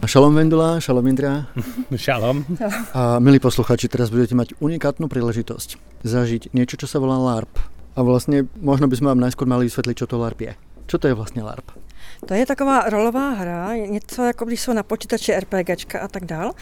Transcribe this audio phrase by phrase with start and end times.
[0.00, 1.44] Šalom Vendula, šalom Indra.
[1.92, 2.44] šalom.
[2.96, 7.52] A milí posluchači, teraz budete mať unikátnu príležitosť zažiť niečo, čo sa volá LARP.
[7.94, 10.52] A vlastne možno by sme vám najskôr mali vysvetliť, čo to LARP je.
[10.88, 11.70] Čo to je vlastně LARP?
[12.26, 16.52] To je taková rolová hra, něco jako když jsou na počítači RPGčka a tak dál.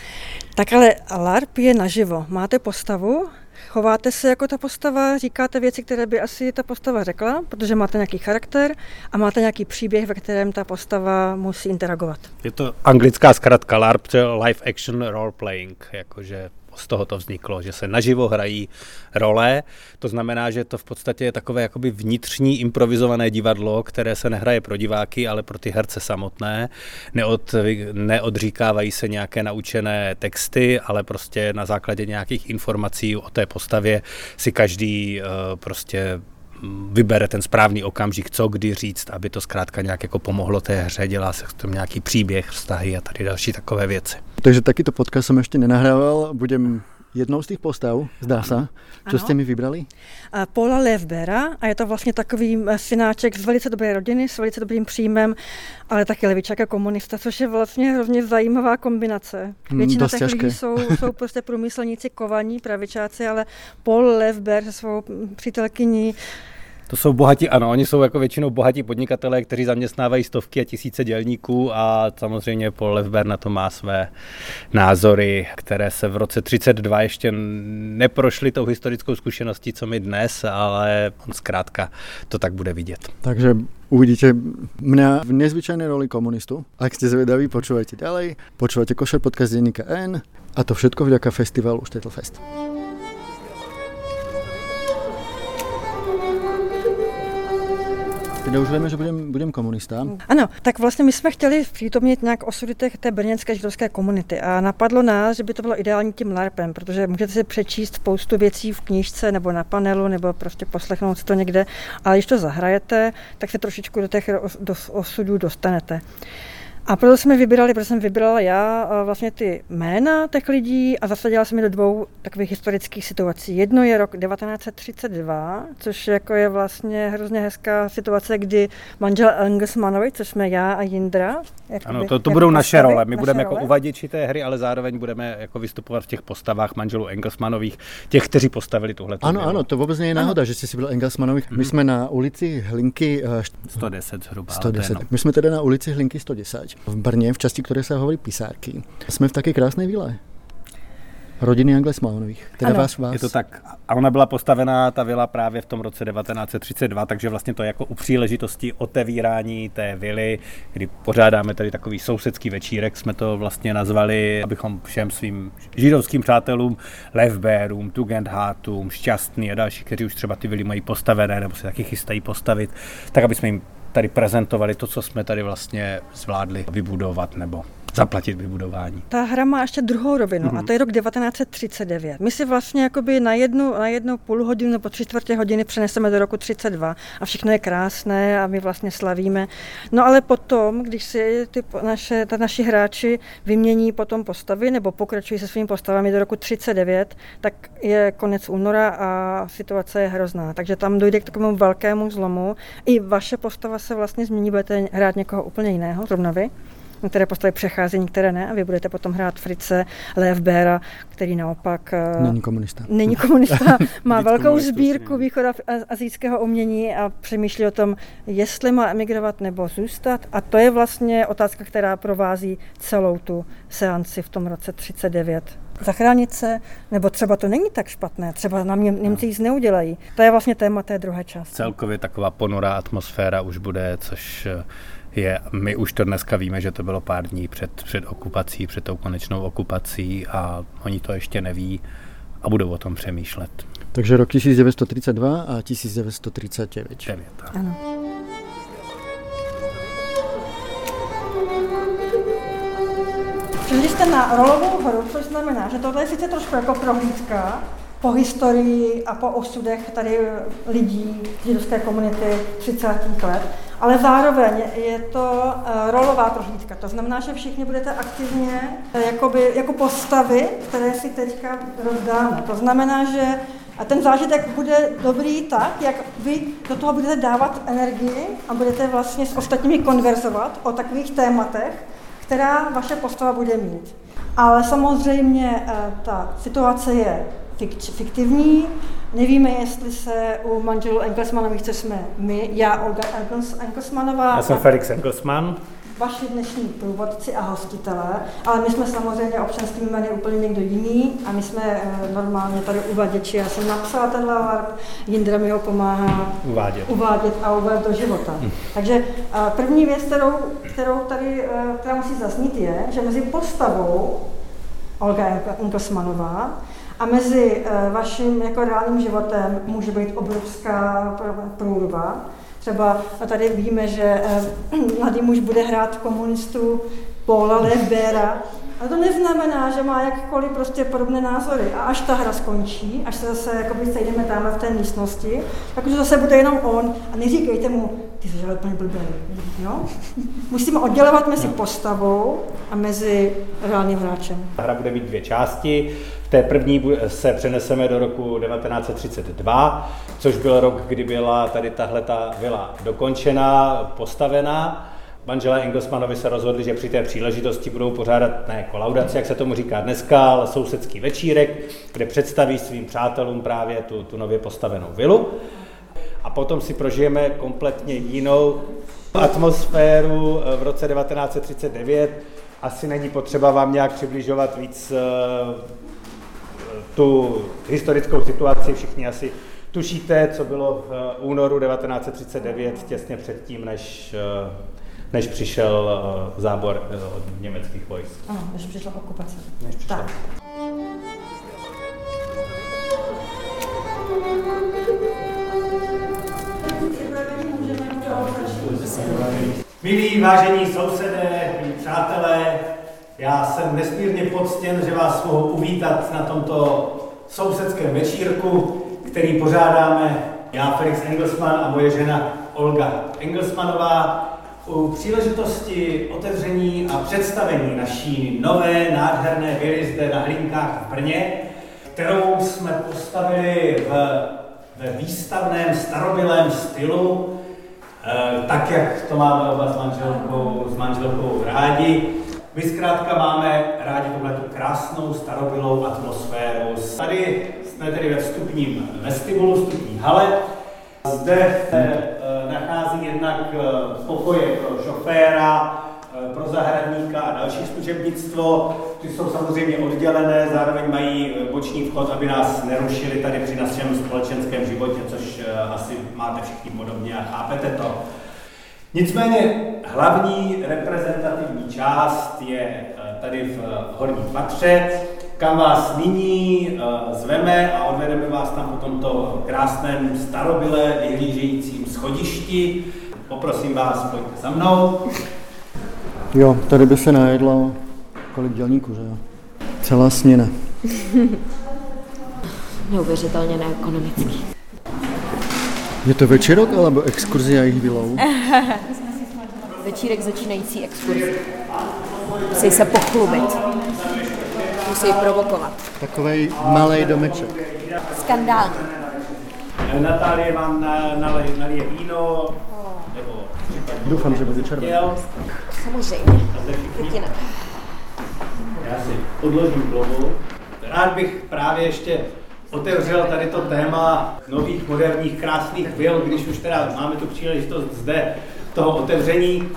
[0.55, 2.27] Tak ale LARP je naživo.
[2.29, 3.29] Máte postavu,
[3.69, 7.99] chováte se jako ta postava, říkáte věci, které by asi ta postava řekla, protože máte
[7.99, 8.75] nějaký charakter
[9.13, 12.21] a máte nějaký příběh, ve kterém ta postava musí interagovat.
[12.45, 14.07] Je to anglická zkratka LARP,
[14.45, 18.69] Live Action Role Playing, jakože z toho to vzniklo, že se naživo hrají
[19.15, 19.63] role.
[19.99, 24.61] To znamená, že to v podstatě je takové jakoby vnitřní improvizované divadlo, které se nehraje
[24.61, 26.69] pro diváky, ale pro ty herce samotné.
[27.15, 27.55] Neod,
[27.93, 34.03] neodříkávají se nějaké naučené texty, ale prostě na základě nějakých informací o té postavě
[34.37, 36.21] si každý uh, prostě
[36.93, 41.09] vybere ten správný okamžik, co kdy říct, aby to zkrátka nějak jako pomohlo té hře,
[41.09, 44.17] dělá se v tom nějaký příběh, vztahy a tady další takové věci.
[44.43, 46.83] Takže takýto podcast jsem ještě nenahrával, budem
[47.15, 48.69] jednou z těch postav, zdá se.
[49.11, 49.87] Co jste mi vybrali?
[50.53, 54.61] Paula Levbera a je to vlastně takový eh, synáček z velice dobré rodiny, s velice
[54.61, 55.35] dobrým příjmem,
[55.91, 59.55] ale taky levičák a komunista, což je vlastně hrozně zajímavá kombinace.
[59.69, 60.47] Hmm, Většina Dost těch těžké.
[60.47, 63.47] lidí jsou, jsou prostě průmyslníci, kovaní, pravičáci, ale
[63.83, 65.03] Paul Levber se svou
[65.37, 66.15] přítelkyní
[66.89, 71.05] to jsou bohatí, ano, oni jsou jako většinou bohatí podnikatelé, kteří zaměstnávají stovky a tisíce
[71.05, 74.09] dělníků a samozřejmě Paul Levber na to má své
[74.73, 81.13] názory, které se v roce 32 ještě neprošly tou historickou zkušeností, co my dnes, ale
[81.27, 81.91] on zkrátka
[82.29, 83.09] to tak bude vidět.
[83.21, 83.57] Takže
[83.89, 84.33] uvidíte
[84.81, 86.65] mňa v nezvyčajnej roli komunistu.
[86.79, 88.37] Ak ste zvedaví, počúvajte ďalej.
[88.61, 90.21] Počúvajte Košer podcast denníka N
[90.57, 92.37] a to všetko vďaka festivalu Štetlfest.
[92.37, 92.78] Fest.
[98.49, 100.07] Už víme, že budeme budem komunista.
[100.29, 105.03] Ano, tak vlastně my jsme chtěli přítomnit nějak osudy té brněnské židovské komunity a napadlo
[105.03, 108.81] nás, že by to bylo ideální tím LARPem, protože můžete si přečíst spoustu věcí v
[108.81, 111.67] knížce nebo na panelu nebo prostě poslechnout si to někde,
[112.05, 114.31] ale když to zahrajete, tak se trošičku do těch
[114.91, 116.01] osudů dostanete.
[116.89, 121.45] A proto jsme vybírali, protože jsem vybrala já vlastně ty jména těch lidí a zasadila
[121.45, 123.57] jsem je do dvou takových historických situací.
[123.57, 128.69] Jedno je rok 1932, což jako je vlastně hrozně hezká situace, kdy
[129.01, 131.37] manžel Engelsmanovi, což jsme já a Jindra.
[131.85, 133.05] Ano, to, to budou naše role.
[133.05, 133.61] My naše budeme jako role.
[133.61, 137.79] jako uvaděči té hry, ale zároveň budeme jako vystupovat v těch postavách manželů Engelsmanových,
[138.09, 139.19] těch, kteří postavili tuhle.
[139.23, 140.47] Ano, ano, to vůbec není náhoda, ano.
[140.47, 141.51] že jsi si byl Engelsmanových.
[141.51, 141.65] My mhm.
[141.65, 143.25] jsme na ulici Hlinky...
[143.69, 144.53] 110 zhruba.
[144.53, 144.99] 110.
[145.11, 148.83] My jsme tedy na ulici Hlinky 110 v Brně, v části, které se hovorí pisárky.
[149.09, 150.19] Jsme v také krásné vile.
[151.41, 152.47] Rodiny Anglesmanových.
[152.57, 152.81] Teda ano.
[152.81, 153.13] vás, vás.
[153.13, 153.63] Je to tak.
[153.89, 157.85] A ona byla postavená, ta vila právě v tom roce 1932, takže vlastně to jako
[157.85, 160.39] u příležitosti otevírání té vily,
[160.73, 166.77] kdy pořádáme tady takový sousedský večírek, jsme to vlastně nazvali, abychom všem svým židovským přátelům,
[167.15, 171.85] Levbérům, Tugendhátům, Šťastný a další, kteří už třeba ty vily mají postavené nebo se taky
[171.85, 172.71] chystají postavit,
[173.13, 173.63] tak aby jsme jim
[173.99, 177.65] tady prezentovali to, co jsme tady vlastně zvládli vybudovat nebo
[177.99, 179.03] zaplatit vybudování.
[179.09, 180.59] Ta hra má ještě druhou rovinu mm-hmm.
[180.59, 182.21] a to je rok 1939.
[182.21, 186.11] My si vlastně jakoby na jednu, na jednu půl hodinu nebo tři čtvrtě hodiny přeneseme
[186.11, 189.47] do roku 32 a všechno je krásné a my vlastně slavíme.
[189.93, 195.41] No ale potom, když si ty naše, ta naši hráči vymění potom postavy nebo pokračují
[195.41, 199.09] se svými postavami do roku 39, tak je konec února a
[199.49, 200.55] situace je hrozná.
[200.55, 202.57] Takže tam dojde k takovému velkému zlomu.
[202.87, 206.51] I vaše postava se vlastně změní, budete hrát někoho úplně jiného, zrovna vy.
[207.03, 209.85] Některé postavy přechází, některé ne a vy budete potom hrát Frice
[210.17, 212.85] Levbera, který naopak eh, není komunista.
[212.89, 219.69] Není komunista, má velkou sbírku východoazijského umění a přemýšlí o tom, jestli má emigrovat nebo
[219.69, 220.27] zůstat.
[220.33, 226.33] A to je vlastně otázka, která provází celou tu seanci v tom roce 39 zachránit
[226.33, 226.59] se,
[226.91, 229.99] nebo třeba to není tak špatné, třeba nám Němci nic neudělají.
[230.17, 231.55] To je vlastně téma té druhé části.
[231.55, 234.65] Celkově taková ponorá atmosféra už bude, což eh,
[235.17, 238.85] je, my už to dneska víme, že to bylo pár dní před, před okupací, před
[238.85, 241.81] tou konečnou okupací a oni to ještě neví
[242.43, 243.67] a budou o tom přemýšlet.
[243.93, 247.07] Takže rok 1932 a 1939.
[247.07, 247.77] 9, ano.
[253.65, 257.63] Přišli jste na rolovou hru, což znamená, že tohle je sice trošku jako prohlídka
[258.01, 260.19] po historii a po osudech tady
[260.67, 262.89] lidí židovské komunity 30.
[263.23, 263.43] let,
[263.81, 266.75] ale zároveň je to uh, rolová prohlídka.
[266.75, 272.43] To znamená, že všichni budete aktivně uh, jakoby, jako postavy, které si teďka rozdáme.
[272.47, 273.41] To znamená, že
[273.79, 278.87] a ten zážitek bude dobrý tak, jak vy do toho budete dávat energii a budete
[278.87, 281.85] vlastně s ostatními konverzovat o takových tématech,
[282.23, 283.95] která vaše postava bude mít.
[284.37, 287.27] Ale samozřejmě eh, ta situace je
[287.93, 288.67] fiktivní.
[289.15, 293.03] Nevíme, jestli se u manželů Engelsmanových, co jsme my, já, Olga
[293.61, 294.37] Engelsmanová.
[294.37, 295.57] Já jsem Felix Engelsman
[295.99, 301.33] vaši dnešní průvodci a hostitelé, ale my jsme samozřejmě občanskými jmény úplně někdo jiný a
[301.33, 303.37] my jsme eh, normálně tady uvaděči.
[303.37, 304.69] Já jsem napsala ten LARP,
[305.07, 308.35] Jindra mi ho pomáhá uvádět, uvádět a uvést do života.
[308.41, 308.51] Hm.
[308.75, 310.33] Takže eh, první věc, kterou,
[310.63, 314.21] kterou tady eh, která musí zaznít, je, že mezi postavou
[314.99, 316.63] Olga Inkosmanová
[317.01, 321.17] a mezi vaším jako reálným životem může být obrovská
[321.57, 322.25] průrva,
[322.69, 324.45] Třeba tady víme, že eh,
[324.99, 326.81] mladý muž bude hrát komunistu
[327.27, 328.43] Paula Lebera,
[328.81, 331.73] ale to neznamená, že má jakkoliv prostě podobné názory.
[331.75, 335.43] A až ta hra skončí, až se zase jakoby sejdeme tam v té místnosti,
[335.75, 338.99] tak už zase bude jenom on a neříkejte mu, ty jsi úplně blbý.
[339.63, 339.81] Jo?
[340.51, 342.41] Musíme oddělovat mezi postavou
[342.71, 344.45] a mezi reálným hráčem.
[344.57, 345.97] Hra bude mít dvě části.
[346.29, 352.31] Té první se přeneseme do roku 1932, což byl rok, kdy byla tady tahle ta
[352.41, 354.91] vila dokončena, postavená.
[355.27, 359.55] Manželé Engelsmanovi se rozhodli, že při té příležitosti budou pořádat ne kolaudaci, jak se tomu
[359.55, 361.51] říká dneska, ale sousedský večírek,
[361.93, 365.29] kde představí svým přátelům právě tu, tu nově postavenou vilu.
[366.25, 368.61] A potom si prožijeme kompletně jinou
[369.15, 372.11] atmosféru v roce 1939.
[372.63, 375.88] Asi není potřeba vám nějak přibližovat víc eh,
[376.99, 379.33] tu historickou situaci všichni asi
[379.71, 384.51] tušíte, co bylo v eh, únoru 1939, těsně předtím, než, eh,
[385.13, 388.21] než přišel eh, zábor od německých vojsk.
[388.29, 389.37] Ano, než přišla okupace.
[389.67, 389.97] Než přišla.
[389.97, 390.13] Tak.
[399.83, 402.59] Milí vážení sousedé, milí přátelé,
[403.19, 406.93] já jsem nesmírně poctěn, že vás mohu uvítat na tomto
[407.29, 414.25] sousedském večírku, který pořádáme já, Felix Engelsman a moje žena Olga Engelsmanová
[414.67, 421.33] u příležitosti otevření a představení naší nové nádherné vily zde na Hlinkách v Brně,
[421.93, 423.93] kterou jsme postavili v,
[424.77, 427.39] ve výstavném starobilém stylu,
[428.05, 432.19] eh, tak, jak to máme oba s manželkou, s manželkou rádi.
[432.59, 436.75] My zkrátka máme rádi tuhle krásnou starobylou atmosféru.
[436.97, 440.27] Tady jsme tedy ve vstupním vestibulu, vstupní hale.
[441.05, 443.59] Zde se e, nachází jednak e,
[444.07, 445.85] pokoje pro šoféra,
[446.31, 448.77] e, pro zahradníka a další služebnictvo.
[449.01, 454.67] Ty jsou samozřejmě oddělené, zároveň mají boční vchod, aby nás nerušili tady při našem společenském
[454.67, 455.41] životě, což
[455.75, 458.03] asi máte všichni podobně a chápete to.
[459.01, 459.55] Nicméně
[459.85, 463.59] hlavní reprezentativní část je eh, tady v
[463.99, 464.91] horním patře,
[465.37, 472.85] kam vás nyní eh, zveme a odvedeme vás tam po tomto krásném starobyle vyhlížejícím schodišti.
[473.29, 475.01] Poprosím vás, pojďte za mnou.
[476.35, 477.73] Jo, tady by se najedlo
[478.35, 479.19] kolik dělníků, že jo?
[479.83, 480.49] Celá směna.
[482.91, 484.58] Neuvěřitelně neekonomický.
[486.09, 488.17] Je to večerok alebo exkurzia jich vilou?
[489.85, 491.35] Večírek začínající exkurzi.
[492.49, 493.57] Musí se pochlubit.
[494.89, 495.73] Musí provokovat.
[496.01, 497.49] Takový malý domeček.
[498.19, 498.71] Skandál.
[499.99, 500.81] Natálie vám
[501.59, 502.49] nalije víno,
[503.15, 503.45] nebo
[504.07, 505.01] Doufám, že bude červené.
[505.85, 506.49] Samozřejmě.
[506.97, 507.29] Kutina.
[508.91, 510.33] Já si odložím klobu.
[510.83, 512.21] Rád bych právě ještě
[512.71, 518.35] otevřel tady to téma nových, moderních, krásných vil, když už teda máme tu příležitost zde
[518.75, 519.69] toho otevření.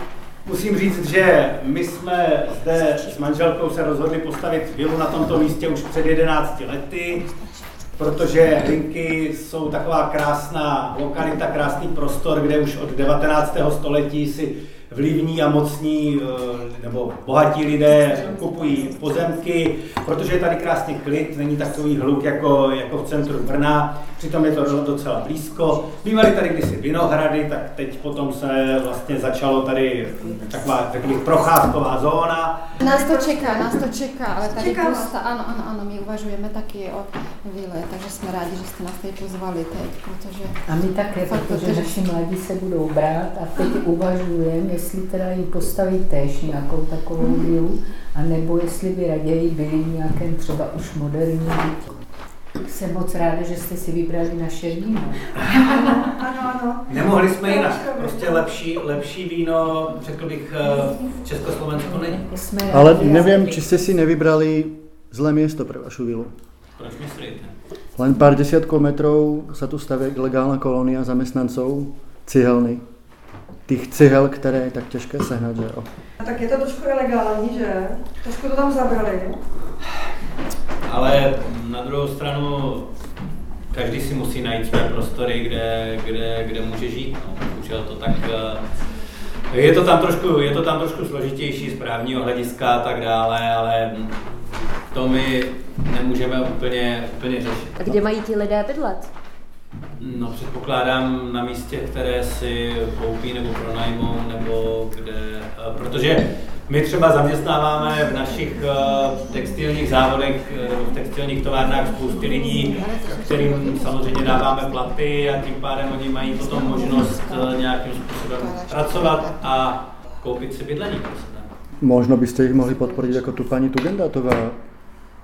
[0.46, 5.68] Musím říct, že my jsme zde s manželkou se rozhodli postavit vilu na tomto místě
[5.68, 7.26] už před 11 lety,
[7.98, 13.58] protože Linky jsou taková krásná lokalita, krásný prostor, kde už od 19.
[13.80, 14.56] století si
[14.92, 21.58] vlivní a mocní eh, nebo bohatí lidé kupují pozemky, protože je tady krásný klid, není
[21.58, 25.90] takový hluk jako, jako v centru Brna, přitom je to docela blízko.
[26.04, 30.08] Bývaly tady kdysi vinohrady, tak teď potom se vlastně začalo tady
[30.52, 32.72] taková, řekl bych, procházková zóna.
[32.86, 36.50] Nás to čeká, nás to čeká, ale tady čeká prostě, ano, ano, ano, my uvažujeme
[36.50, 37.06] taky o
[37.46, 40.44] vile, takže jsme rádi, že jste nás tady pozvali teď, protože...
[40.70, 45.44] A my také, protože naši mladí se budou brát a teď uvažujeme, jestli teda ji
[45.44, 47.80] postaví též nějakou takovou vilu,
[48.16, 51.54] anebo jestli by raději byli v nějakém třeba už moderním
[52.68, 55.02] Jsem moc ráda, že jste si vybrali naše víno.
[56.22, 56.86] Ano, ano.
[56.90, 57.90] Nemohli jsme jinak.
[58.00, 62.28] Prostě lepší, lepší víno, řekl bych, eh, v Československu není.
[62.36, 64.66] Jsme rádi, Ale neviem, či ste si nevybrali
[65.12, 66.26] zlé miesto pre vašu vilu.
[66.78, 67.46] Proč myslíte?
[68.00, 71.94] Len pár desiatkov metrov sa tu stavia ilegálna kolónia zamestnancov
[72.26, 72.80] cihelny.
[73.66, 75.84] Tých cihel, které je tak těžké sehnat, že jo.
[76.26, 77.88] Tak je to trošku ilegální, že?
[78.24, 79.22] Trošku to tam zabrali.
[80.92, 81.34] Ale
[81.70, 82.74] na druhou stranu
[83.72, 87.18] každý si musí najít své prostory, kde, kde, kde může žít.
[87.28, 87.48] No.
[87.56, 88.16] Bohužel to tak...
[89.54, 93.02] eh, Je to, tam trošku, je to tam trošku složitější z právního hlediska a tak
[93.02, 93.92] dále, ale
[94.94, 95.44] to my
[95.92, 97.68] nemůžeme úplně, úplně řešit.
[97.80, 99.10] A kde mají ti lidé bydlet?
[100.00, 106.28] No předpokládám na místě, které si koupí nebo pronajmou, nebo kde, eh, protože
[106.72, 112.84] my třeba zaměstnáváme v našich eh, textilních závodech eh, v textilních továrnách spousty lidí,
[113.26, 119.34] kterým samozřejmě dáváme platy a tím pádem oni mají potom možnost eh, nějakým způsobem pracovat
[119.44, 119.86] a
[120.24, 121.00] koupit si bydlení.
[121.82, 124.54] Možno by ste ich mohli podporiť ako tu pani Tugendátová.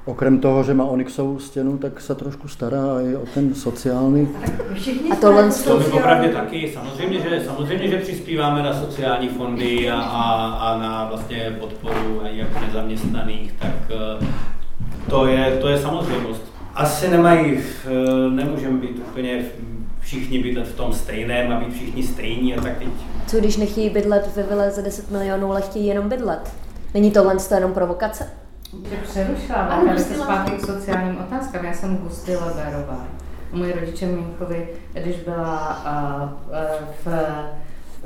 [0.08, 4.30] Okrem toho, že má onyxovou stěnu, tak se trošku stará i o ten sociální.
[4.74, 9.28] Všichni A tohle jsme To my popravdě taky, samozřejmě, že, samozřejmě, že přispíváme na sociální
[9.30, 14.26] fondy a, a, a na vlastně podporu a jak nezaměstnaných, tak eh,
[15.10, 16.42] to je, to je samozřejmost.
[16.76, 19.46] Asi nemají, eh, nemůžeme být úplně
[20.00, 22.88] všichni bydlet v tom stejném a být všichni stejní a tak teď.
[23.28, 26.52] Co když nechtějí bydlet ve vile za 10 milionů, ale chtějí jenom bydlet?
[26.94, 28.47] Není tohle jenom provokace?
[28.72, 31.66] Tě přerušila, vrátíme se zpátky k sociálním otázkám.
[31.66, 33.06] Já jsem Gusty Leberová.
[33.52, 37.08] Moji rodiče Mínkovi, když byla uh, uh, v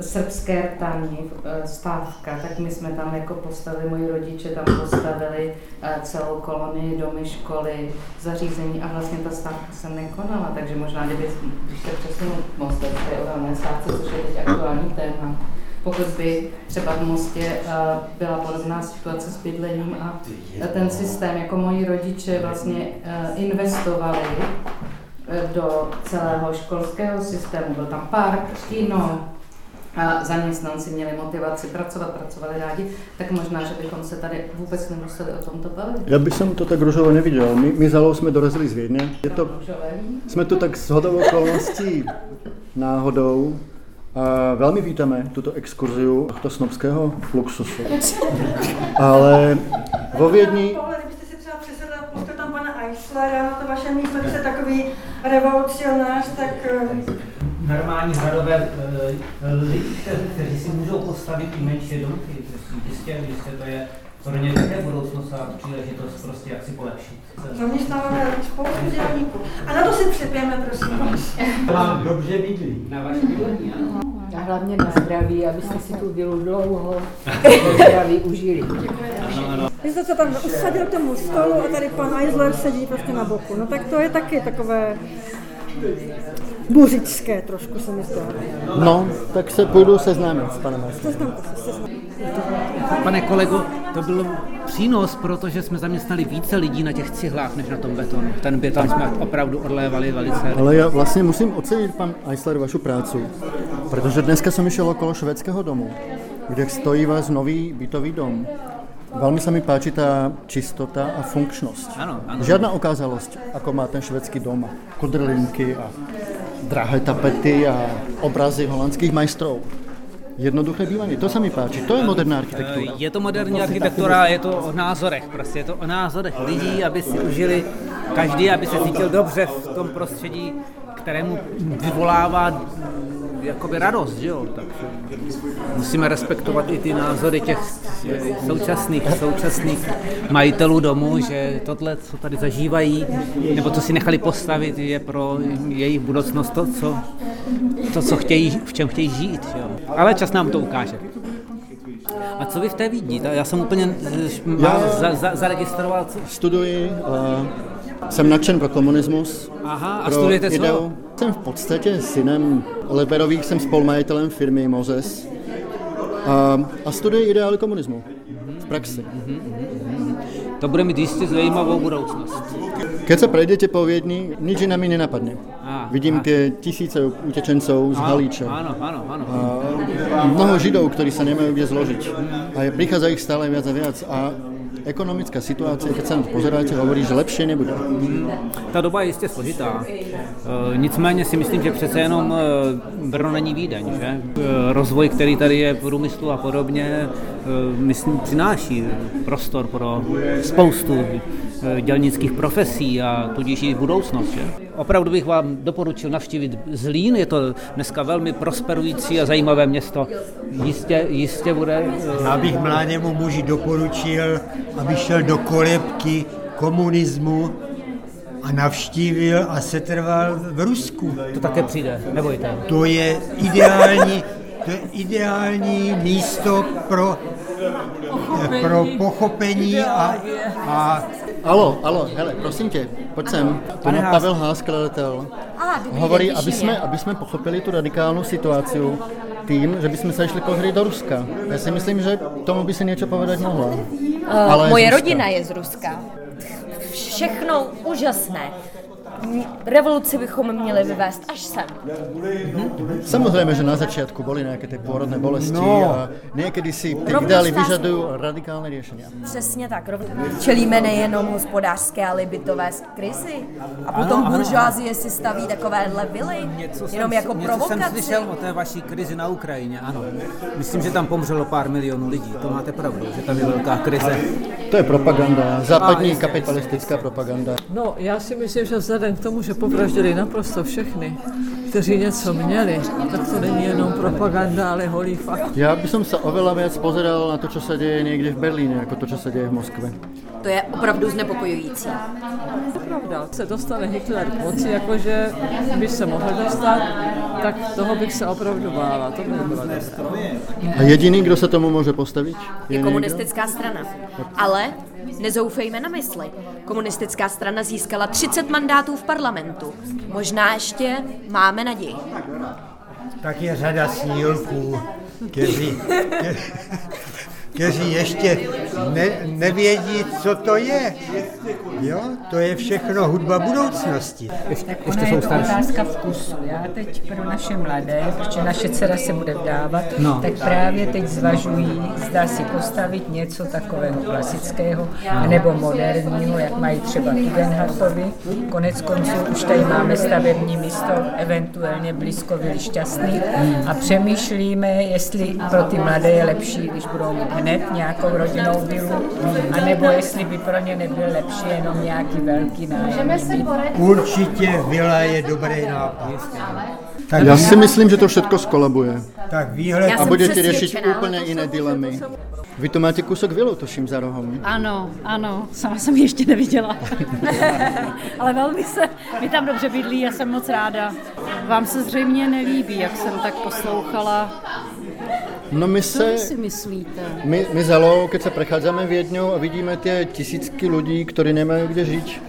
[0.00, 5.54] srbské rtani uh, stávka, tak my jsme tam jako postavili, moji rodiče tam postavili
[6.02, 11.28] celou kolonii, domy, školy, zařízení a vlastně ta stávka se nekonala, takže možná, kdyby,
[11.66, 15.36] když se přesunu k Mostecké uhelné stávce, což je teď aktuální téma,
[15.84, 17.72] pokud by třeba v Mostě eh,
[18.18, 20.20] byla podobná situace s bydlením a
[20.72, 24.18] ten systém, jako moji rodiče vlastně eh, investovali
[25.28, 29.28] eh, do celého školského systému, byl tam park, kino,
[29.96, 32.86] a zaměstnanci měli motivaci pracovat, pracovali rádi,
[33.18, 36.02] tak možná, že bychom se tady vůbec nemuseli o tomto bavit.
[36.06, 37.56] Ja by som to tak ružovo nevidel.
[37.56, 39.20] My, my s Alou sme dorazili z Viedne.
[39.20, 40.24] Je to, Růžové víno.
[40.32, 42.08] sme tu tak s hodou okolností
[42.76, 43.52] náhodou
[44.12, 47.80] a veľmi vítame túto exkurziu tohto snobského luxusu.
[49.00, 49.56] Ale
[50.20, 50.28] vo
[52.12, 54.84] pustil tam pana Eislera to vaše místo, když takový
[55.24, 57.31] revolucionář, tak eh,
[57.68, 62.32] normální řadové eh, lidi, kteří, kteří si můžou postavit i menší domky.
[62.88, 63.88] Jistě, jistě to je
[64.24, 67.18] pro ně také budoucnost a příležitost prostě jak si polepšit.
[67.52, 69.38] zaměstnáváme spoustu dělníků.
[69.66, 71.36] A na to si připijeme, prosím vás.
[71.72, 72.86] Vám dobře bydlí.
[72.88, 74.00] Na vaše bydlení, ano.
[74.36, 77.02] A hlavně na zdraví, abyste si tu vilu dlouho
[77.74, 78.62] zdraví užili.
[79.82, 83.24] Vy jste se tam usadil k tomu stolu a tady pan Eisler sedí prostě na
[83.24, 83.56] boku.
[83.56, 84.96] No tak to je taky takové
[86.70, 88.22] buřičské trošku se mi zdá.
[88.84, 91.12] No, tak se půjdu seznámit s panem Eislerem.
[91.12, 92.02] Seznamte se, seznamte.
[93.02, 93.64] Pane kolego,
[93.94, 94.26] to byl
[94.66, 98.32] přínos, protože jsme zaměstnali více lidí na těch cihlách, než na tom betonu.
[98.40, 100.54] Ten beton jsme opravdu odlévali velice.
[100.56, 103.26] Ale ja vlastne musím ocenit, pan Eisler, vašu prácu.
[103.90, 105.90] Protože dneska som išiel okolo švedského domu,
[106.48, 108.46] kde stojí vás nový bytový dom.
[109.12, 112.00] Veľmi sa mi páči tá čistota a funkčnosť.
[112.00, 112.40] Áno, áno.
[112.40, 114.64] Žiadna okázalosť, ako má ten švedský dom.
[114.96, 115.92] Kudrlinky a
[116.72, 117.76] drahé tapety a
[118.24, 119.60] obrazy holandských majstrov.
[120.40, 122.96] Jednoduché bývanie, to sa mi páči, to je moderná architektúra.
[122.96, 127.04] Je to moderní architektura, je to o názorech, prostě je to o názorech lidí, aby
[127.04, 127.64] si užili
[128.16, 130.56] každý, aby se cítil dobře v tom prostředí,
[130.96, 132.64] kterému vyvolává
[133.42, 134.46] jakoby radost, že jo?
[134.54, 135.16] Takže
[135.76, 137.58] musíme respektovat i ty názory těch
[138.46, 139.90] současných, současných
[140.30, 143.06] majitelů domů, že tohle, co tady zažívají,
[143.54, 146.96] nebo co si nechali postavit, je pro jejich budoucnost to, co,
[147.94, 149.48] to, co chtějí, v čem chtějí žít.
[149.56, 149.70] Jo?
[149.96, 150.98] Ale čas nám to ukáže.
[152.38, 153.20] A co vy v té Vídni?
[153.20, 154.28] Ta- Já jsem úplně eh,
[154.62, 156.04] Já- za, za, zaregistroval.
[156.04, 157.46] co- Studuji, uh,
[158.10, 159.50] jsem nadšen pro komunismus.
[159.64, 160.56] Aha, a pro studujete co?
[160.56, 160.92] ideu.
[161.16, 165.28] Jsem v podstatě synem Leperových, jsem spolumajitelem firmy Moses.
[166.26, 168.02] A, a studuji ideály komunismu
[168.58, 169.04] v praxi.
[170.60, 172.44] To bude mít jistě zajímavou budoucnost.
[173.02, 175.34] Keď sa prejdete po Viedni, nič iné mi nenapadne.
[175.58, 178.46] Á, Vidím tie tisíce utečencov z Halíče.
[178.46, 179.24] Áno, áno, áno.
[180.14, 182.02] A mnoho židov, ktorí sa nemajú kde zložiť.
[182.54, 184.18] a prichádza ich stále viac a viac a
[184.84, 187.72] ekonomická situace, keď se na to pozeráte, hovorí, že lepší nebude.
[188.72, 189.84] Ta doba je jistě složitá.
[189.88, 194.06] E, nicméně si myslím, že přece jenom e, Brno není Vídeň, že?
[194.06, 194.20] E,
[194.72, 197.08] rozvoj, který tady je v průmyslu a podobně,
[197.76, 198.84] myslím, přináší
[199.24, 200.02] prostor pro
[200.42, 201.04] spoustu
[201.80, 204.34] dělnických profesí a tudíž i budoucnost.
[204.34, 204.40] Že?
[204.76, 210.06] Opravdu bych vám doporučil navštívit Zlín, je to dneska velmi prosperující a zajímavé město.
[210.64, 211.84] Jistě, jistě bude...
[212.24, 214.40] Já bych mladému muži doporučil,
[214.78, 216.24] aby šel do kolebky
[216.56, 217.50] komunismu
[218.42, 221.16] a navštívil a setrval v Rusku.
[221.34, 222.58] To také přijde, nebojte.
[222.68, 224.24] To je ideální,
[224.64, 227.18] to je ideální místo pro,
[228.60, 230.16] pro pochopení a,
[230.66, 231.02] a
[231.44, 233.60] Alo, alo, hele, prosím tě, pojď sem.
[233.82, 235.26] Pane Pavel Hás, skladatel,
[235.92, 238.80] hovorí, aby jsme, aby jsme pochopili tu radikálnu situaci
[239.46, 241.26] tým, že bychom se šli kohry do Ruska.
[241.48, 243.70] Já si myslím, že tomu by si něco povedat mohla.
[244.28, 246.00] Ale moje rodina je z Ruska.
[246.92, 248.50] Všechno úžasné
[249.66, 251.64] revoluci bychom měli vyvést až sem.
[253.04, 255.84] Samozřejmě, že na začátku byly nějaké ty pôrodné bolesti no.
[255.90, 259.04] a někdy si ty ideály vyžadují radikální řešení.
[259.24, 259.90] Přesně tak.
[260.40, 263.46] Čelíme nejenom hospodářské, ale bytové krizi.
[263.86, 267.80] A potom buržoázie si staví takovéhle vily, něco jenom jsem, jako něco provokaci.
[267.80, 270.04] jsem slyšel o té vaší krizi na Ukrajině, ano.
[270.56, 274.18] Myslím, že tam pomřelo pár milionů lidí, to máte pravdu, že tam je velká krize.
[274.70, 277.56] To je propaganda, západní kapitalistická propaganda.
[277.70, 281.16] No, já si myslím, že vzhledem vzhledem k tomu, že povraždili naprosto všechny,
[281.68, 285.56] kteří něco měli, tak to není jenom propaganda, ale holý fakt.
[285.56, 288.96] Já bych se oveľa víc pozeral na to, co se děje někde v Berlíně, jako
[288.96, 289.92] to, co se děje v Moskvě.
[290.42, 291.88] To je opravdu znepokojující.
[292.88, 295.28] Pravda, se dostane Hitler k moci, jakože
[295.76, 296.80] by se mohl dostat,
[297.42, 299.10] tak toho bych se opravdu bála.
[299.10, 299.62] To by bylo
[300.78, 302.36] A jediný, kdo se tomu může postavit?
[302.68, 303.80] Je, je komunistická strana.
[304.36, 304.72] Ale
[305.22, 306.30] Nezoufejme na mysli.
[306.64, 309.74] Komunistická strana získala 30 mandátů v parlamentu.
[310.06, 310.96] Možná ještě
[311.28, 311.96] máme naději.
[313.22, 314.80] Tak je řada snílků,
[315.30, 315.78] kteří,
[317.54, 318.38] kteří ještě
[318.94, 320.94] ne, nevědí, co to je.
[321.80, 324.30] Jo, to je všechno hudba budoucnosti.
[324.66, 326.36] Tak ona je to otázka vkusu.
[326.42, 330.20] Já teď pro naše mladé, protože naše dcera se bude vdávat, no.
[330.22, 334.88] tak právě teď zvažují, zda si postavit něco takového klasického
[335.28, 338.04] nebo moderního, jak mají třeba Tugendhatovi.
[338.50, 343.20] Konec konců už tady máme stavební místo, eventuálně blízko Vili Šťastný
[343.66, 349.10] a přemýšlíme, jestli pro ty mladé je lepší, když budou mít hned nějakou rodinnou vilu,
[349.52, 353.12] anebo jestli by pro ně nebyl lepší jenom nějaký velký nájem.
[353.76, 356.28] Určitě vila je dobrý nápad.
[357.10, 359.02] Tak Já si myslím, že to všechno skolabuje.
[359.30, 359.92] Tak výhled...
[359.98, 362.00] A budete řešit úplně jiné dilemy.
[362.58, 364.40] Vy to máte kusok vilu, toším za rohem.
[364.44, 366.76] Ano, ano, sama jsem ji ještě neviděla.
[368.18, 368.80] Ale velmi se,
[369.20, 370.92] mi tam dobře bydlí, já jsem moc ráda.
[371.46, 374.42] Vám se zřejmě nelíbí, jak jsem tak poslouchala.
[375.52, 376.14] No my se...
[376.16, 377.00] Co si myslíte?
[377.24, 381.84] My, my zalo, keď se precházíme Vědňou a vidíme ty tisícky lidí, kteří nemají kde
[381.84, 382.22] žít,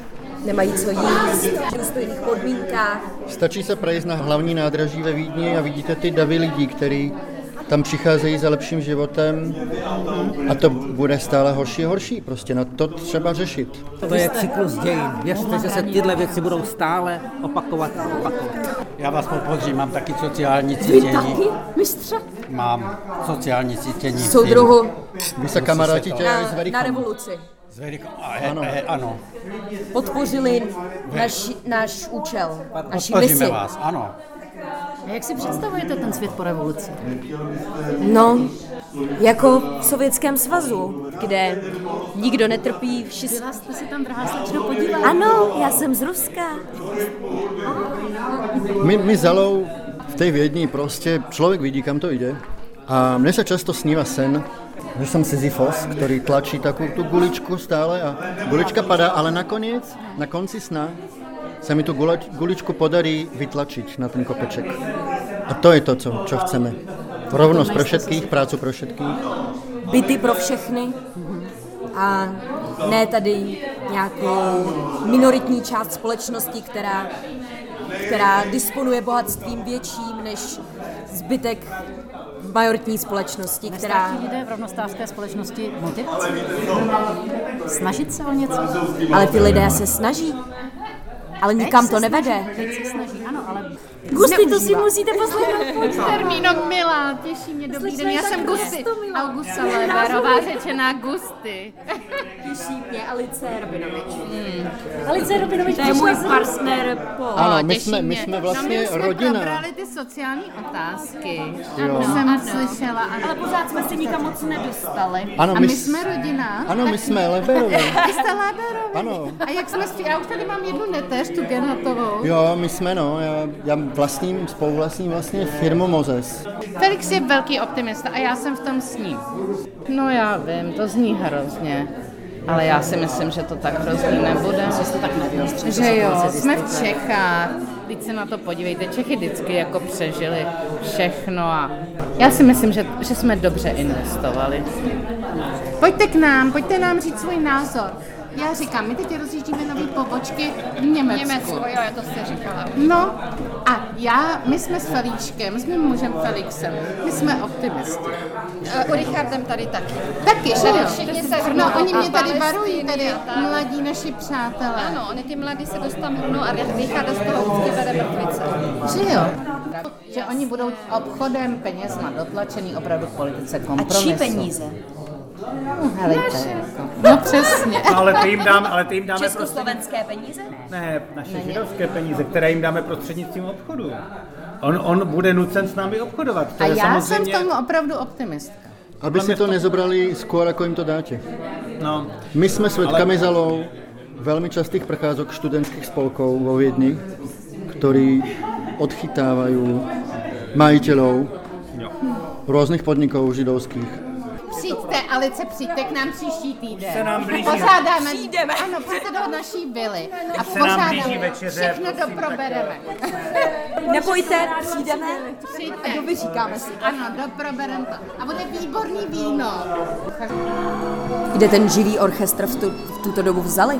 [0.45, 3.01] nemají co jíst, v důstojných podmínkách.
[3.27, 7.11] Stačí se prejsť na hlavní nádraží ve Vídni a vidíte ty davy lidí, který
[7.67, 9.55] tam přicházejí za lepším životem
[10.49, 12.21] a to bude stále horší a horší.
[12.21, 13.85] Prostě na to třeba řešit.
[14.09, 15.11] To je cyklus dějin.
[15.23, 18.82] Věřte, že se tyhle věci budou stále opakovat a opakovat.
[19.03, 21.07] Já vás podpořím, mám taky sociální cítění.
[21.07, 22.15] Vy taky, mistře?
[22.49, 24.19] Mám sociální cítění.
[24.19, 24.89] Soudruhu.
[25.37, 27.39] Vy se kamaráti na, na revoluci.
[27.69, 28.07] S Verikou,
[28.49, 28.61] ano.
[28.87, 29.17] ano.
[29.93, 30.63] Podpořili
[31.11, 33.47] naš, náš účel, naši misi.
[33.47, 34.11] vás, ano.
[35.07, 36.91] A jak si představujete ten svět po revoluci?
[37.99, 38.39] No,
[39.19, 41.61] jako v Sovětském svazu, kde
[42.15, 43.37] nikdo netrpí všichni.
[43.39, 45.03] Byla jste si tam, drahá slečno, podívat?
[45.03, 46.45] Ano, já jsem z Ruska.
[48.83, 49.67] My, my zalou
[50.07, 52.35] v té Vědni prostě člověk vidí, kam to jde.
[52.87, 54.43] A mne se často sníva sen,
[54.99, 58.17] že jsem Sisyfos, který tlačí takovou tu guličku stále a
[58.49, 60.89] gulička padá, ale nakonec, na konci sna,
[61.61, 61.93] se mi tu
[62.31, 64.65] guličku podarí vytlačit na ten kopeček.
[65.45, 66.73] A to je to, co, čo chceme.
[67.31, 69.15] Rovnost pro všetkých, prácu pro všetkých.
[69.91, 70.93] Byty pro všechny
[71.95, 72.29] a
[72.89, 73.57] ne tady
[73.91, 74.73] nějakou
[75.05, 77.07] minoritní část společnosti, která,
[78.05, 80.59] která disponuje bohatstvím větším než
[81.11, 81.67] zbytek
[82.53, 84.17] majoritní společnosti, která...
[84.21, 86.29] Lidé v rovnostářské společnosti motivaci?
[87.67, 88.59] Snažit se o něco?
[89.13, 90.33] Ale ty lidé se snaží
[91.43, 92.45] ale nikam to nevede.
[92.55, 93.71] Teď se snaží, ano, ale
[94.13, 96.05] Gusty, to si musíte poslechnout.
[96.09, 98.85] Termínok Milá, těší mě, dobrý den, já jsem Gusty.
[99.15, 101.73] Augusta Leberová, řečená Gusty.
[102.43, 104.03] Těší mě Alice Robinovič.
[104.07, 104.69] Hmm.
[105.07, 107.25] Alice Robinovič To je můj partner po...
[107.35, 109.31] Ano, my jsme, my jsme no, vlastně my jsme rodina.
[109.33, 111.41] probrali ty sociální otázky.
[111.77, 111.95] Jo.
[111.95, 112.41] Ano, jsem Ano.
[112.51, 113.01] slyšela.
[113.01, 113.25] Ano.
[113.25, 115.35] Ale pořád jsme se nikam moc nedostali.
[115.37, 116.65] Ano, a my my jsme rodina.
[116.67, 117.75] Ano, my jsme Leberovi.
[118.07, 118.93] Vy jste Leberovi.
[118.93, 119.31] Ano.
[119.39, 122.25] A jak jsme Já už tady mám jednu neteř, tu Genatovou.
[122.25, 126.47] Jo, my jsme, no, já, já vlastním, spoluvlastním vlastně firmu Mozes.
[126.79, 129.17] Felix je velký optimista a já jsem v tom s ním.
[129.89, 131.87] No já vím, to zní hrozně.
[132.47, 134.65] Ale já si myslím, že to tak hrozný nebude.
[134.77, 136.79] Že jste tak nevyostřili, Že jo, jsme v.
[136.79, 137.49] Čechách.
[137.87, 140.45] Teď se na to podívejte, Čechy vždycky jako přežili
[140.81, 141.71] všechno a
[142.17, 144.63] já si myslím, že, že jsme dobře investovali.
[145.79, 147.91] Pojďte k nám, pojďte nám říct svůj názor.
[148.35, 151.27] Já říkám, my teď rozjíždíme nové pobočky v Německu.
[151.27, 152.65] Německo, jo, já to jste říkala.
[152.75, 153.15] No
[153.65, 156.73] a já, my jsme s Felíčkem, s mým mužem Felixem,
[157.05, 157.97] my jsme optimisti.
[157.99, 159.93] Uh, u Richardem tady taky.
[160.25, 160.87] Taky, že jo?
[160.87, 164.73] všichni se No, oni a mě tady varují, tady a mladí naši přátelé.
[164.87, 168.43] Ano, oni ty mladí se dostanou hrnou a Richarda z toho vždycky vede mrtvice.
[168.97, 169.21] Že jo?
[170.13, 174.01] Že oni budou obchodem penězma dotlačený opravdu k politice A kompromisu.
[174.09, 174.63] čí peníze?
[175.41, 176.89] No, helejte, jako.
[177.03, 177.81] No přesně.
[177.91, 179.37] No, ale ty jim dáme, ale ty jim dáme prostě...
[179.37, 180.41] Československé peníze?
[180.71, 183.91] Ne, naše židovské peníze, které jim dáme prostřednictvím obchodu.
[184.61, 186.55] On, on bude nucen s námi obchodovat.
[186.57, 187.33] To A je já samozřejmě...
[187.33, 188.55] jsem v tom opravdu optimistka.
[189.01, 191.19] Aby si to nezobrali skôr, ako im to dáte.
[191.83, 193.67] No, My jsme svedkami zalou
[194.15, 196.95] veľmi častých prechádzok študentských spolkov vo Viedni,
[197.75, 198.23] ktorí
[198.79, 199.83] odchytávajú
[200.55, 201.27] majiteľov
[202.47, 204.02] rôznych podnikov židovských.
[204.57, 206.93] Přijďte, Alice, přijďte k nám příští týden.
[206.93, 208.53] se nám blíží- Pořádáme, Přijdeme.
[208.53, 210.09] ano, přijďte do naší vily.
[210.37, 212.79] A se nám blíží pořádáme, večeře, všechno prosím, doprobereme.
[213.91, 215.07] Nebojte, přijdeme
[215.53, 215.91] Přijďte.
[215.91, 216.71] a dovyříkáme si.
[216.81, 218.21] Ano, doprobereme to.
[218.21, 219.51] A bude výborný víno.
[221.33, 223.79] Kde ten živý orchestr v, tu, v tuto dobu vzali?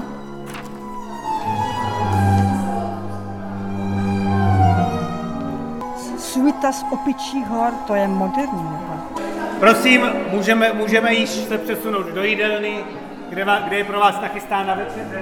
[6.17, 8.69] Suita z opičích hor, to je moderní.
[9.63, 12.84] Prosím, můžeme, můžeme již se přesunout do jídelny,
[13.30, 15.21] kde, kde je pro vás nachystána večeře.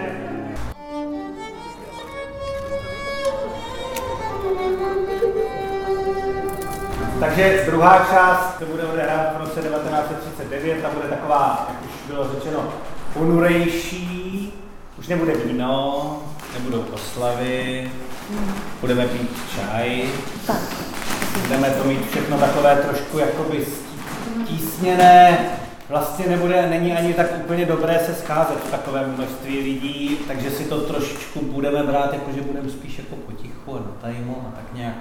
[7.19, 12.29] Takže druhá část se bude odehrávat v roce 1939 a bude taková, jak už bylo
[12.33, 12.73] řečeno,
[13.13, 14.53] ponurejší.
[14.99, 16.23] Už nebude víno,
[16.53, 17.91] nebudou oslavy,
[18.81, 20.09] budeme pít čaj.
[21.41, 23.65] Budeme to mít všechno takové trošku jakoby
[24.51, 25.37] tísněné.
[25.89, 30.63] Vlastně nebude, není ani tak úplně dobré se scházet v takovém množství lidí, takže si
[30.63, 34.73] to trošičku budeme brát, jako že budeme spíš jako potichu a na tajmu a tak
[34.73, 34.95] nějak.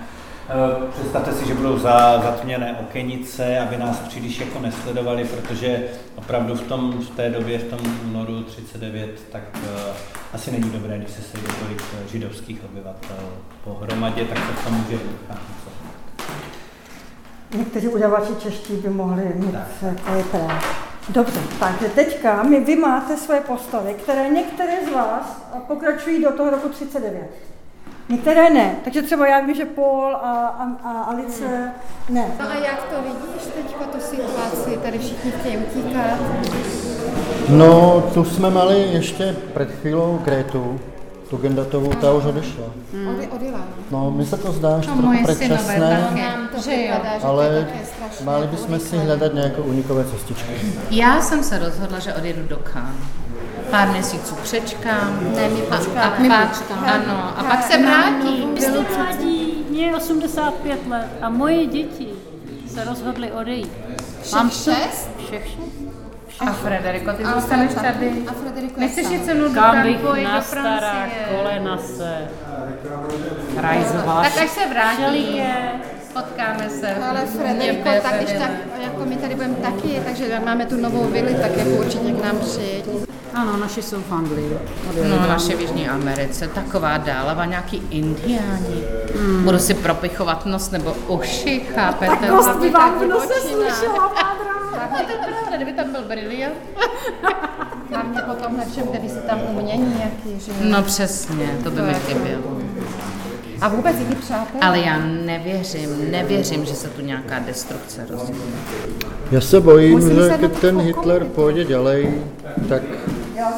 [0.49, 5.83] Eh, Představte si, že budou za, zatměné okenice, aby nás příliš jako nesledovali, protože
[6.17, 9.71] opravdu v, tom, v té době, v tom únoru 39, tak uh,
[10.33, 11.83] asi není dobré, když se sejde tolik
[12.13, 13.17] židovských obyvatel
[13.65, 15.61] pohromadě, tak se v tom může vycházet.
[17.55, 19.55] Někteří udavači čeští by mohli mít
[19.95, 20.35] KP.
[21.09, 26.51] Dobře, takže teďka my, vy máte svoje postavy, které některé z vás pokračují do toho
[26.51, 27.31] roku 39.
[28.09, 28.77] Některé ne.
[28.85, 31.73] Takže třeba já vím, že Paul a, a, a Alice
[32.09, 32.27] ne.
[32.41, 34.79] No a jak to vidíš teďka tu situaci?
[34.83, 36.19] Tady všichni chtějí utíkat.
[37.49, 40.81] No, tu jsme mali ještě před chvílou Grétu,
[41.31, 42.65] tu Gendatovou, ta už odešla.
[43.15, 43.61] Ody, odjela.
[43.91, 46.05] No, mi se to zdá, že To trochu předčasné,
[47.23, 47.69] ale
[48.25, 50.53] máli bychom si hledat nějaké unikové cestičky.
[50.91, 52.95] Já jsem se rozhodla, že odjedu do Cannes.
[53.71, 55.19] Pár měsíců přečkám.
[55.37, 56.01] Ne, my a, počkáme.
[56.03, 56.93] a My pak, počkáme.
[56.93, 58.45] ano, a pak se vrátí.
[58.57, 62.09] Jste mladí, mě je 85 let a moje děti
[62.75, 63.73] se rozhodly odejít.
[64.23, 65.11] Všech šest?
[65.27, 65.90] Všech šest.
[66.41, 68.13] A Frederiko, ty A zůstaneš Frederiko- tady.
[68.29, 69.07] a Frederiko je Nechceš
[69.39, 71.25] nudu Kam bych Franko, jít na do stará Francie?
[71.37, 72.17] kolena se
[73.57, 74.23] rajzovat.
[74.23, 75.43] Tak až se vrátí,
[76.13, 76.95] potkáme se.
[76.95, 78.51] Ale Frederiko, tak když tak,
[78.83, 82.39] jako my tady budeme taky, takže máme tu novou vili, tak jako určitě k nám
[82.39, 82.85] přijď.
[83.35, 84.59] Ano, naši jsou v Anglii.
[85.11, 88.85] No, naše v Jižní Americe, taková dálava, nějaký indiáni.
[89.17, 89.45] Hmm.
[89.45, 92.17] Budu si propichovat nos nebo uši, chápete?
[92.17, 94.50] Tak dost by vám v nose slušela, pádra.
[94.89, 96.55] Tak to je pravda, kdyby tam byl briliant.
[97.91, 100.53] Hlavně po tomhle všem, kde si tam umění jaký, že.
[100.61, 102.61] No přesně, to by mi chybělo.
[103.61, 104.61] A vůbec i ty přátelé?
[104.63, 108.41] Ale já nevěřím, nevěřím, že se tu nějaká destrukce rozvíjí.
[109.31, 110.81] Já se bojím, Musím že se na ten.
[110.81, 112.15] Hitler půjde ďalej,
[112.69, 112.83] tak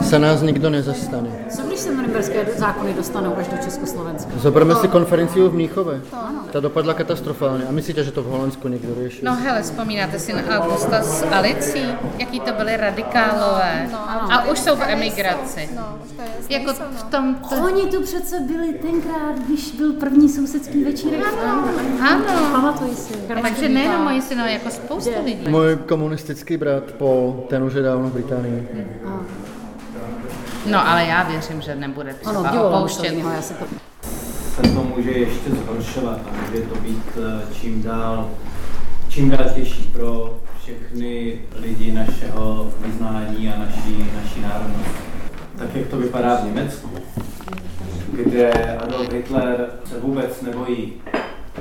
[0.02, 1.30] se nás nikdo nezastane.
[1.56, 4.30] Co když se norimberské zákony dostanou až do Československa?
[4.36, 6.00] Zoberme si konferenci v Mníchove.
[6.52, 7.64] Ta dopadla katastrofálně.
[7.64, 9.24] A myslíte, že to v Holandsku někdo řeší?
[9.24, 11.82] No hele, vzpomínáte si na Augusta s Alicí?
[12.18, 13.88] Jaký to byly radikálové?
[14.30, 15.68] A už jsou v emigraci.
[16.48, 17.36] Jako v tom...
[17.64, 21.20] Oni tu přece byli tenkrát, když byl první sousedský večírek.
[21.44, 21.68] Ano.
[22.52, 23.14] Pamatuji si.
[23.42, 25.48] Takže nejenom moji synové, jako spousta lidí.
[25.48, 28.68] Můj komunistický brat po ten už je dávno v Británii.
[30.66, 33.16] No ale já věřím, že nebude třeba Ano, dělala opouštět.
[33.16, 33.64] něho, já si to...
[34.56, 38.30] se to může ještě zhoršovat a může to být eh, čím dál,
[39.08, 45.02] čím dál těžší pro všechny lidi našeho vyznání a naší, naší národnosti.
[45.58, 46.90] Tak jak to vypadá v Německu,
[48.12, 50.92] kde Adolf Hitler se vůbec nebojí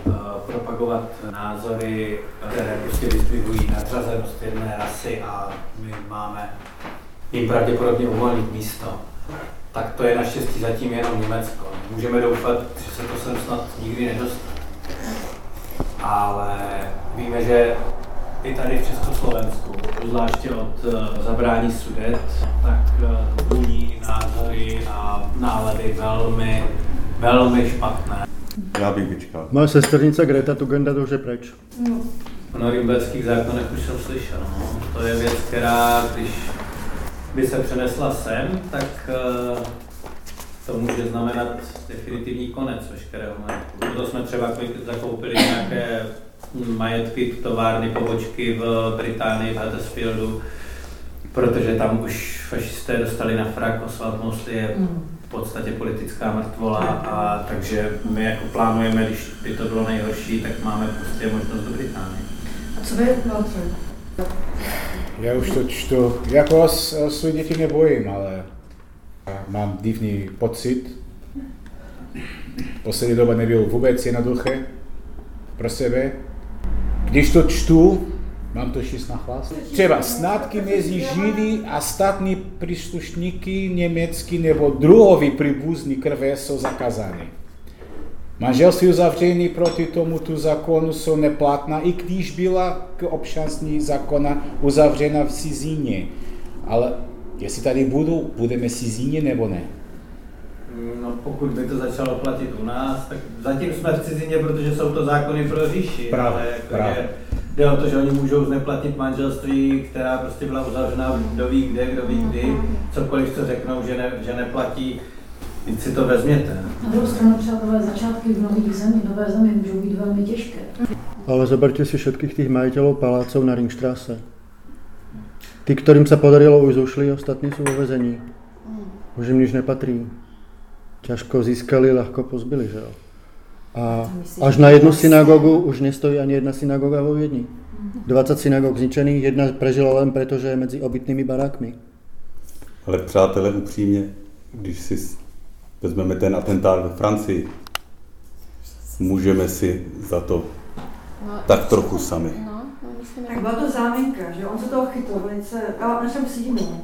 [0.07, 0.11] eh,
[0.47, 2.19] propagovat názory,
[2.51, 6.49] které prostě distribuují nadřazenost jedné rasy a my máme
[7.31, 8.99] jim pravděpodobně uvolnit místo
[9.71, 11.65] tak to je naštěstí zatím jenom Německo.
[11.95, 14.53] Můžeme doufat, že se to sem snad nikdy nedostane.
[16.03, 16.57] Ale
[17.15, 17.75] víme, že
[18.43, 19.71] i tady v Československu,
[20.09, 22.19] zvláště od eh, zabrání sudet,
[22.61, 23.09] tak
[23.47, 26.63] vůní názory a nálady velmi,
[27.19, 28.25] velmi špatné.
[28.79, 29.47] Já bych vyčkal.
[29.51, 31.53] Moje sesternice Greta Tugenda to už je preč.
[32.53, 34.39] O norimberských zákonech už jsem slyšel.
[34.59, 34.79] No.
[34.93, 36.29] To je věc, která, když
[37.35, 39.63] by se přenesla sem, tak eh,
[40.65, 41.47] to může znamenat
[41.87, 43.77] definitivní konec veškerého majetku.
[43.79, 44.47] Proto jsme třeba
[44.85, 46.05] zakoupili nějaké
[46.77, 50.41] majetky, továrny, pobočky v Británii, v Huddersfieldu,
[51.31, 54.75] protože tam už fašisté dostali na frak, Oswald Mosley je
[55.27, 60.51] v podstatě politická mrtvola a takže my jako plánujeme, když by to bylo nejhorší, tak
[60.63, 62.21] máme prostě možnost do Británie.
[62.81, 63.90] A co vy, Walter?
[65.21, 66.13] Já už to čtu.
[66.31, 68.43] Jako s, svůj děti nebojím, ale
[69.47, 70.97] mám divný pocit.
[72.83, 74.59] Poslední doba nebyl vůbec jednoduché
[75.57, 76.11] pro sebe.
[77.05, 78.07] Když to čtu,
[78.53, 79.53] mám to číst na hlas.
[79.73, 87.40] Třeba snadky mezi Židy a státní příslušníky německý nebo druhový příbuzní krve jsou zakázány.
[88.41, 95.31] Manželství uzavření proti tomuto zákonu jsou neplatná, i když byla k občanství zákona uzavřena v
[95.31, 96.05] cizině.
[96.67, 96.93] Ale
[97.37, 99.61] jestli tady budou, budeme cizině nebo ne?
[101.01, 104.91] No, pokud by to začalo platit u nás, tak zatím jsme v cizině, protože jsou
[104.91, 106.95] to zákony pro říši, Právě, ale jako právě.
[106.97, 107.09] je,
[107.55, 111.85] jde o to, že oni můžou zneplatnit manželství, která prostě byla uzavřena kdo ví kde,
[111.85, 112.57] kdo ví kdy,
[112.93, 115.01] cokoliv co řeknou, že, ne, že neplatí,
[115.65, 116.63] teď si to vezměte.
[116.83, 120.59] Na druhou stranu, přátelé, začátky v nových zemí, nové zemi můžou být velmi těžké.
[121.27, 124.17] Ale zoberte si všetkých tých majiteľov palácov na Ringstrasse.
[125.69, 128.17] Tí, ktorým sa podarilo, už ušli, ostatní sú vo vezení.
[129.21, 130.09] Už im nič nepatrí.
[131.05, 132.91] Ťažko získali, ľahko pozbili, že jo.
[133.77, 134.09] A
[134.41, 137.45] až na jednu synagogu už nestojí ani jedna synagoga vo Viedni.
[138.07, 141.73] 20 synagog zničených, jedna prežila len preto, že je medzi obytnými barákmi.
[142.87, 144.09] Ale přátelé, upřímně,
[144.53, 144.97] když si
[145.81, 147.49] vezmeme ten atentát ve Francii,
[148.99, 150.43] můžeme si za to
[151.47, 152.31] tak trochu sami.
[153.27, 156.25] Tak byla to záminka, že on se toho chytl velice, ale našem.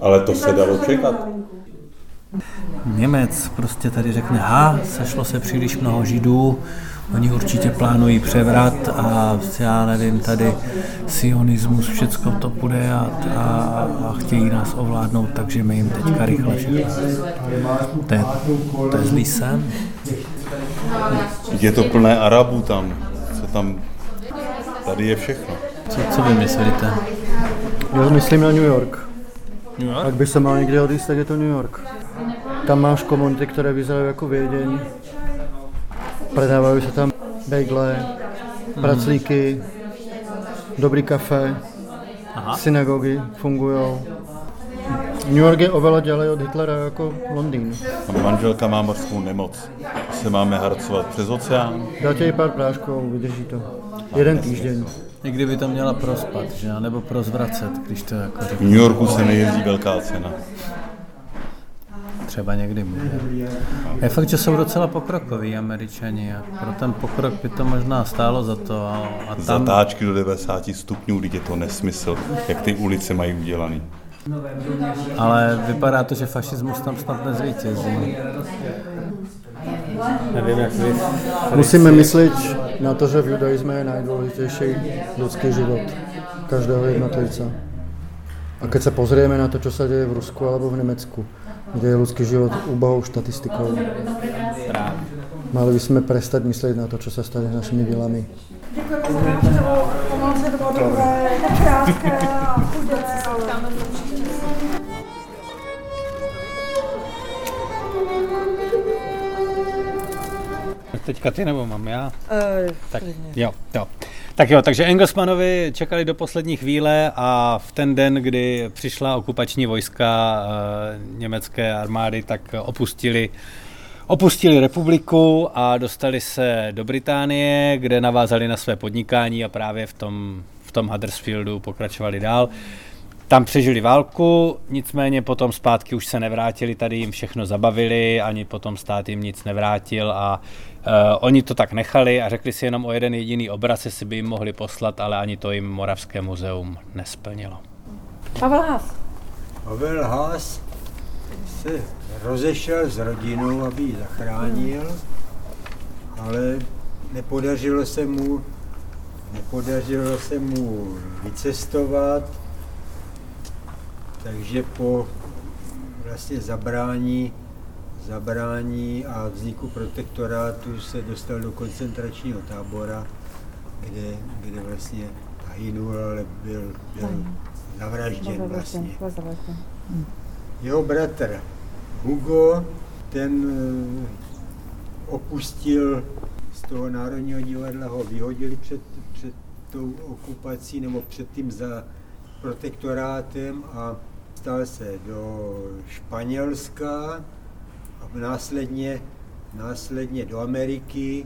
[0.01, 1.27] Ale to se dalo čekat.
[2.85, 6.59] Němec prostě tady řekne, ha, sešlo se příliš mnoho židů,
[7.15, 10.53] oni určitě plánují převrat a já nevím, tady
[11.07, 16.55] sionismus, všecko to půjde a, a, a chtějí nás ovládnout, takže my jim teďka rychle
[16.55, 16.93] všechno.
[18.07, 18.25] To je,
[18.91, 19.63] to je zlý sen.
[21.59, 22.93] Je to plné Arabů tam,
[23.33, 23.75] co tam,
[24.85, 25.53] tady je všechno.
[25.89, 26.93] Co, co vy myslíte?
[27.93, 28.99] Já myslím na New York.
[29.79, 30.05] New York?
[30.07, 31.79] Ak by se mal někde odjít, tak je to New York.
[32.67, 34.79] Tam máš komunity, které vyzerají jako Věděň.
[36.37, 37.11] Predávají se tam
[37.47, 38.05] bejgle,
[38.81, 39.61] praclíky,
[40.77, 41.55] dobrý kafe,
[42.35, 42.57] Aha.
[42.57, 43.97] synagogy fungují.
[45.27, 47.73] New York je oveľa ďalej od Hitlera jako Londýn.
[48.09, 49.69] A manželka má mořskou nemoc.
[50.13, 51.87] Se máme harcovat přes oceán.
[52.03, 53.61] Dáte jí pár prášků, vydrží to.
[54.15, 54.85] Jeden týždeň.
[55.23, 56.69] I kdyby to měla prospat, že?
[56.79, 58.61] nebo prozvracet, když to jako V.
[58.61, 60.31] New Yorku se nejezdí velká cena.
[62.27, 63.11] Třeba někdy může.
[64.01, 68.43] Je fakt, že jsou docela pokrokoví američani a pro ten pokrok by to možná stálo
[68.43, 68.87] za to.
[68.87, 73.33] A, a tam, Zatáčky do 90 stupňů, teď je to nesmysl, jak ty ulice mají
[73.33, 73.81] udělaný.
[75.17, 78.15] ale vypadá to, že fašismus tam snad nezvítězí.
[80.33, 80.93] Nevím, jak vy.
[81.55, 82.33] Musíme myslet
[82.79, 84.65] na to, že v judaizme je najdůležitější
[85.17, 85.81] lidský život
[86.49, 87.51] každého jednotlivce.
[88.57, 91.21] A keď sa pozrieme na to, čo sa deje v Rusku alebo v Nemecku,
[91.73, 93.75] kde je ľudský život úbohou štatistikou,
[95.53, 98.25] mali by sme prestať myslieť na to, čo sa stane s našimi vilami.
[98.75, 101.29] Děkujeme za návštěvu, to bylo dobré,
[101.63, 102.55] krátké a
[103.23, 103.57] ale
[111.05, 112.11] Teďka ty nebo mám já?
[112.31, 113.03] Uh, tak,
[113.35, 113.87] jo, jo.
[114.37, 119.65] Tak jo, takže Engelsmanovi čekali do poslední chvíle a v ten den, kdy přišla okupační
[119.65, 123.29] vojska uh, německé armády, tak opustili
[124.07, 129.93] Opustili republiku a dostali se do Británie, kde navázali na své podnikání a právě v
[129.93, 132.49] tom, v tom Huddersfieldu pokračovali dál.
[133.27, 138.77] Tam přežili válku, nicméně potom zpátky už se nevrátili, tady jim všechno zabavili, ani potom
[138.77, 142.91] stát jim nic nevrátil a uh, oni to tak nechali a řekli si jenom o
[142.91, 147.57] jeden jediný obraz, jestli by jim mohli poslat, ale ani to jim Moravské muzeum nesplnilo.
[148.39, 148.95] Pavel Haas.
[149.63, 150.61] Pavel Haas
[151.61, 151.81] se
[152.23, 154.95] rozešel s rodinou, aby ji zachránil,
[156.17, 156.59] ale
[157.13, 158.43] nepodařilo se mu,
[159.33, 160.87] nepodařilo se mu
[161.23, 162.46] vycestovat,
[164.23, 165.07] takže po
[166.05, 167.33] vlastně zabrání,
[168.07, 173.07] zabrání a vzniku protektorátu se dostal do koncentračního tábora,
[173.81, 175.09] kde, kde vlastně
[175.57, 177.09] hynul, ale byl, byl
[177.79, 178.97] navražděn vlastně.
[180.61, 181.41] Jeho bratr
[182.03, 182.65] Hugo,
[183.09, 183.45] ten
[184.03, 184.07] eh,
[185.07, 186.03] opustil
[186.53, 188.81] z toho Národního divadla, ho vyhodili před,
[189.13, 189.33] před
[189.71, 191.83] tou okupací nebo před tím za
[192.41, 193.95] protektorátem a
[194.37, 195.53] stal se do
[195.87, 197.25] Španělska
[198.01, 199.01] a následně,
[199.53, 201.25] následně do Ameriky,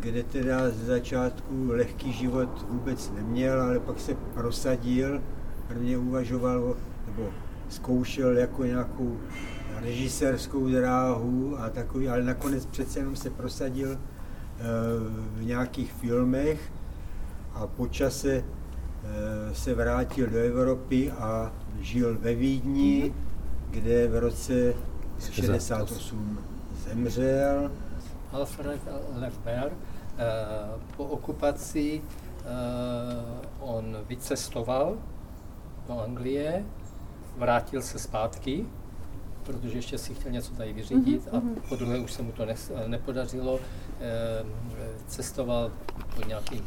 [0.00, 5.22] kde teda z začátku lehký život vůbec neměl, ale pak se prosadil,
[5.68, 7.28] prvně uvažoval nebo
[7.68, 9.16] zkoušel jako nějakou
[9.80, 14.62] režisérskou dráhu a takový, ale nakonec přece jenom se prosadil eh,
[15.34, 16.72] v nějakých filmech
[17.54, 18.44] a po čase
[19.52, 23.14] se vrátil do Evropy a žil ve Vídni,
[23.70, 24.74] kde v roce
[25.30, 26.38] 68
[26.84, 27.70] zemřel.
[28.32, 28.80] Alfred
[29.14, 30.24] Lefber eh,
[30.96, 32.02] po okupaci
[33.60, 34.96] on vycestoval
[35.88, 36.64] do Anglie,
[37.36, 38.66] vrátil se zpátky
[39.48, 41.36] protože ještě si chtěl něco tady vyřídit mm-hmm.
[41.36, 41.54] a mhm.
[41.68, 42.54] po druhé už se mu to ne,
[42.86, 43.60] nepodařilo.
[45.06, 45.72] Cestoval
[46.16, 46.64] pod nějakým